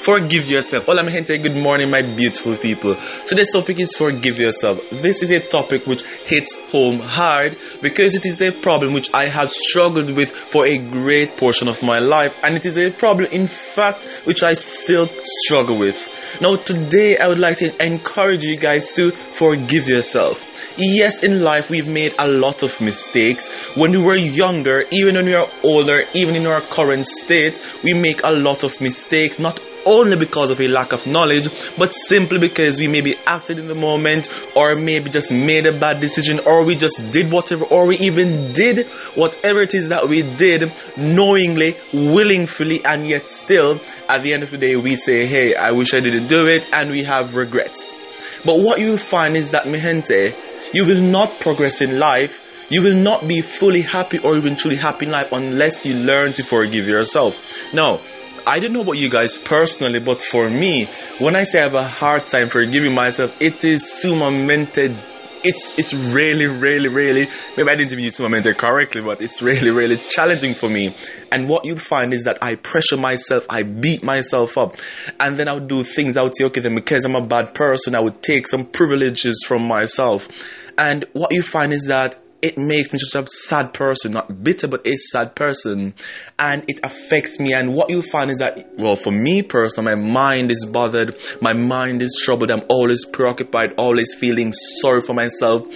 [0.00, 0.86] Forgive yourself.
[0.86, 2.96] Here to say good morning, my beautiful people.
[3.26, 4.80] Today's topic is forgive yourself.
[4.88, 9.26] This is a topic which hits home hard because it is a problem which I
[9.26, 13.30] have struggled with for a great portion of my life, and it is a problem,
[13.30, 15.10] in fact, which I still
[15.44, 16.08] struggle with.
[16.40, 20.42] Now, today I would like to encourage you guys to forgive yourself.
[20.78, 23.50] Yes, in life we've made a lot of mistakes.
[23.74, 27.92] When we were younger, even when we are older, even in our current state, we
[27.92, 31.48] make a lot of mistakes, not only because of a lack of knowledge,
[31.78, 36.00] but simply because we maybe acted in the moment, or maybe just made a bad
[36.00, 40.22] decision, or we just did whatever, or we even did whatever it is that we
[40.22, 45.54] did knowingly, willingly, and yet still, at the end of the day, we say, hey,
[45.54, 47.94] I wish I didn't do it, and we have regrets.
[48.44, 50.34] But what you find is that, Mihente,
[50.72, 52.46] you will not progress in life.
[52.70, 56.32] You will not be fully happy or even truly happy in life unless you learn
[56.34, 57.36] to forgive yourself.
[57.74, 58.00] Now,
[58.46, 60.86] I don't know about you guys personally, but for me,
[61.18, 64.96] when I say I have a hard time forgiving myself, it is sumamente
[65.42, 69.96] it's it's really, really, really maybe I didn't use sumamente correctly, but it's really, really
[69.96, 70.94] challenging for me.
[71.32, 74.76] And what you find is that I pressure myself, I beat myself up,
[75.18, 76.16] and then I would do things.
[76.16, 79.44] I would say, okay, then because I'm a bad person, I would take some privileges
[79.46, 80.28] from myself.
[80.76, 84.68] And what you find is that it makes me such a sad person, not bitter,
[84.68, 85.94] but a sad person.
[86.38, 87.52] And it affects me.
[87.52, 91.16] And what you find is that, well, for me personally, my mind is bothered.
[91.40, 92.50] My mind is troubled.
[92.50, 95.66] I'm always preoccupied, always feeling sorry for myself.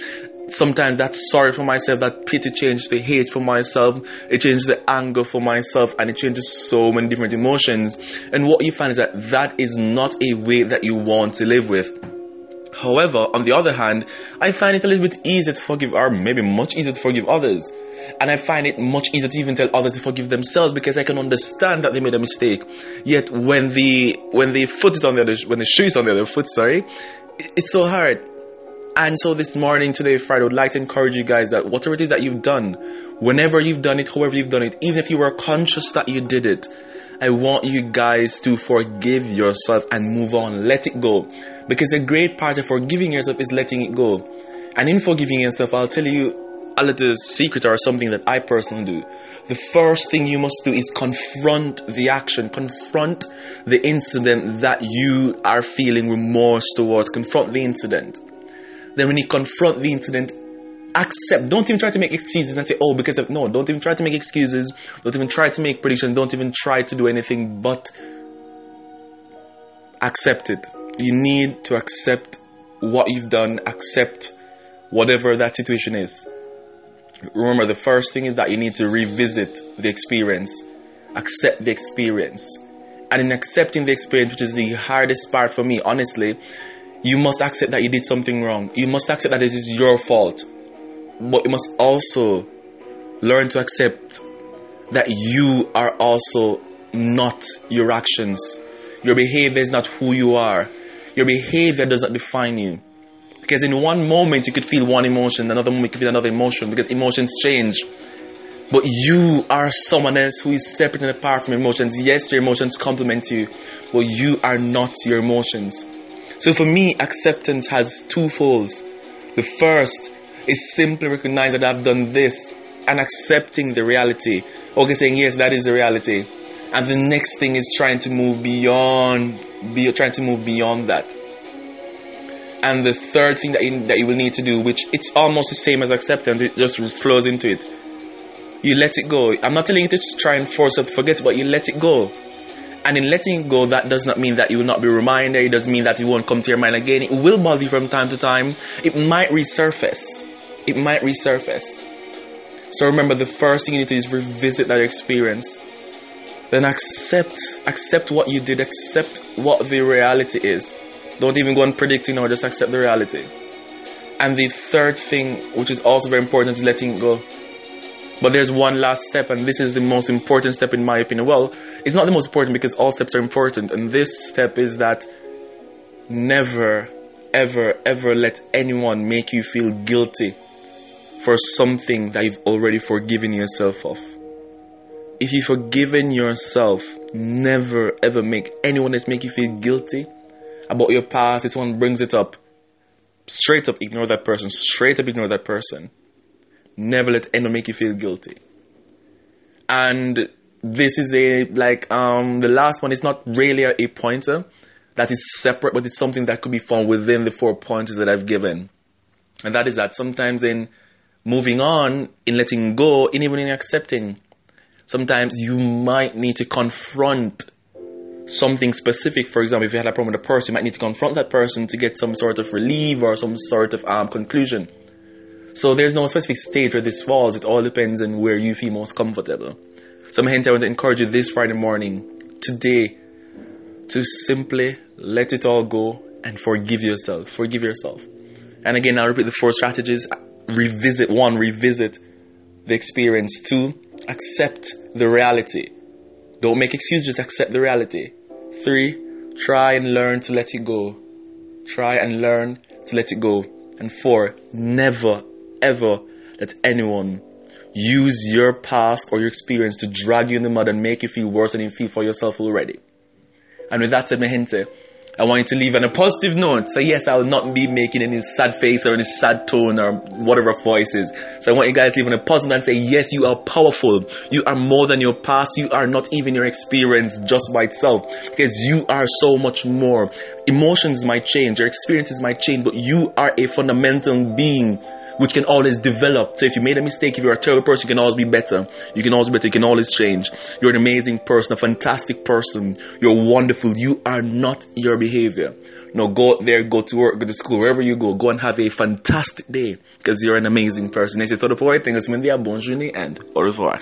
[0.47, 3.99] Sometimes that sorry for myself, that pity changes the hate for myself.
[4.29, 7.97] It changes the anger for myself and it changes so many different emotions.
[8.31, 11.45] And what you find is that that is not a way that you want to
[11.45, 12.14] live with.
[12.85, 14.05] However, on the other hand,
[14.39, 17.25] I find it a little bit easier to forgive, or maybe much easier to forgive
[17.27, 17.71] others.
[18.21, 21.03] And I find it much easier to even tell others to forgive themselves because I
[21.03, 22.63] can understand that they made a mistake.
[23.03, 26.05] Yet when the when the foot is on the other when the shoe is on
[26.05, 26.85] the other foot, sorry,
[27.39, 28.23] it's so hard.
[28.97, 31.95] And so this morning, today, Friday, I would like to encourage you guys that whatever
[31.95, 32.75] it is that you've done,
[33.19, 36.21] whenever you've done it, however you've done it, even if you were conscious that you
[36.21, 36.67] did it,
[37.21, 40.65] I want you guys to forgive yourself and move on.
[40.65, 41.27] Let it go.
[41.67, 44.27] Because a great part of forgiving yourself is letting it go.
[44.75, 48.83] And in forgiving yourself, I'll tell you a little secret or something that I personally
[48.83, 49.05] do.
[49.47, 53.25] The first thing you must do is confront the action, confront
[53.65, 58.19] the incident that you are feeling remorse towards, confront the incident.
[58.95, 60.31] Then, when you confront the incident,
[60.95, 61.49] accept.
[61.49, 63.29] Don't even try to make excuses and say, oh, because of.
[63.29, 64.73] No, don't even try to make excuses.
[65.03, 66.15] Don't even try to make predictions.
[66.15, 67.89] Don't even try to do anything but
[70.01, 70.65] accept it.
[70.97, 72.39] You need to accept
[72.79, 74.33] what you've done, accept
[74.89, 76.25] whatever that situation is.
[77.33, 80.61] Remember, the first thing is that you need to revisit the experience,
[81.15, 82.57] accept the experience.
[83.11, 86.39] And in accepting the experience, which is the hardest part for me, honestly,
[87.03, 88.71] you must accept that you did something wrong.
[88.75, 90.43] You must accept that it is your fault.
[91.19, 92.47] But you must also
[93.21, 94.19] learn to accept
[94.91, 96.61] that you are also
[96.93, 98.59] not your actions.
[99.03, 100.69] Your behavior is not who you are.
[101.15, 102.81] Your behavior does not define you.
[103.41, 106.29] Because in one moment you could feel one emotion, another moment you could feel another
[106.29, 107.83] emotion because emotions change.
[108.71, 111.99] But you are someone else who is separate and apart from emotions.
[111.99, 113.47] Yes, your emotions complement you,
[113.93, 115.85] but you are not your emotions.
[116.39, 118.83] So for me, acceptance has two folds.
[119.35, 120.11] The first
[120.47, 122.53] is simply recognizing that I've done this
[122.87, 124.43] and accepting the reality.
[124.75, 126.25] Okay, saying, yes, that is the reality.
[126.73, 129.39] And the next thing is trying to move beyond,
[129.73, 131.15] be, trying to move beyond that.
[132.61, 135.49] And the third thing that you, that you will need to do, which it's almost
[135.49, 137.65] the same as acceptance, it just flows into it.
[138.63, 139.35] You let it go.
[139.43, 141.79] I'm not telling you to try and force yourself to forget, but you let it
[141.79, 142.11] go.
[142.85, 145.41] And in letting go, that does not mean that you will not be reminded.
[145.41, 147.01] It doesn't mean that it won't come to your mind again.
[147.01, 148.55] It will bother you from time to time.
[148.83, 150.23] It might resurface
[150.65, 151.83] it might resurface.
[152.71, 155.59] So remember, the first thing you need to do is revisit that experience.
[156.49, 160.79] Then accept, accept what you did, accept what the reality is.
[161.19, 163.25] Don't even go on predicting or just accept the reality.
[164.19, 167.21] And the third thing, which is also very important, is letting go.
[168.21, 171.27] But there's one last step, and this is the most important step in my opinion.
[171.27, 171.53] Well,
[171.85, 175.05] it's not the most important because all steps are important, and this step is that
[176.07, 176.87] never,
[177.33, 180.33] ever, ever let anyone make you feel guilty
[181.21, 183.99] for something that you've already forgiven yourself of.
[185.19, 186.83] If you've forgiven yourself,
[187.13, 190.05] never ever make anyone else make you feel guilty
[190.69, 191.45] about your past.
[191.45, 192.35] If someone brings it up,
[193.27, 194.49] straight up ignore that person.
[194.49, 195.89] Straight up ignore that person.
[196.77, 198.37] Never let anyone make you feel guilty.
[199.67, 200.29] And
[200.61, 204.45] this is a like um the last one is not really a, a pointer
[204.95, 208.09] that is separate, but it's something that could be found within the four pointers that
[208.09, 208.69] I've given.
[209.43, 210.69] And that is that sometimes in
[211.23, 214.17] moving on, in letting go, in even in accepting,
[214.87, 217.43] sometimes you might need to confront
[218.25, 219.27] something specific.
[219.27, 221.15] For example, if you had a problem with a person, you might need to confront
[221.15, 224.69] that person to get some sort of relief or some sort of um, conclusion.
[225.55, 227.35] So there's no specific state where this falls.
[227.35, 229.57] It all depends on where you feel most comfortable.
[230.11, 232.97] So, my hint, I want to encourage you this Friday morning, today,
[233.89, 237.29] to simply let it all go and forgive yourself.
[237.29, 238.05] Forgive yourself.
[238.65, 240.07] And again, I'll repeat the four strategies.
[240.49, 241.99] Revisit one, revisit
[242.65, 243.39] the experience.
[243.39, 243.79] Two,
[244.09, 245.69] accept the reality.
[246.41, 248.11] Don't make excuses, just accept the reality.
[248.63, 250.97] Three, try and learn to let it go.
[251.65, 253.45] Try and learn to let it go.
[253.79, 255.23] And four, never,
[255.61, 255.99] ever
[256.39, 257.21] let anyone
[257.73, 261.09] use your past or your experience to drag you in the mud and make you
[261.09, 262.79] feel worse than you feel for yourself already.
[263.69, 264.65] And with that said, my gente,
[265.17, 266.67] I want you to leave on a positive note.
[266.67, 269.93] So yes, I will not be making any sad face or any sad tone or
[269.93, 271.11] whatever voices.
[271.39, 273.25] So I want you guys to leave on a positive note and say, yes, you
[273.25, 274.09] are powerful.
[274.29, 275.51] You are more than your past.
[275.55, 280.11] You are not even your experience just by itself because you are so much more.
[280.47, 284.79] Emotions might change, your experiences might change, but you are a fundamental being
[285.17, 286.39] which can always develop.
[286.39, 288.25] So if you made a mistake, if you're a terrible person, you can always be
[288.25, 288.67] better.
[288.95, 289.47] You can always be better.
[289.47, 290.29] You can always change.
[290.61, 292.75] You're an amazing person, a fantastic person.
[293.01, 293.77] You're wonderful.
[293.77, 295.55] You are not your behavior.
[295.93, 298.59] No, go there, go to work, go to school, wherever you go, go and have
[298.59, 301.21] a fantastic day because you're an amazing person.
[301.21, 301.79] This is todo por hoy.
[301.79, 303.79] Tengas un and au revoir.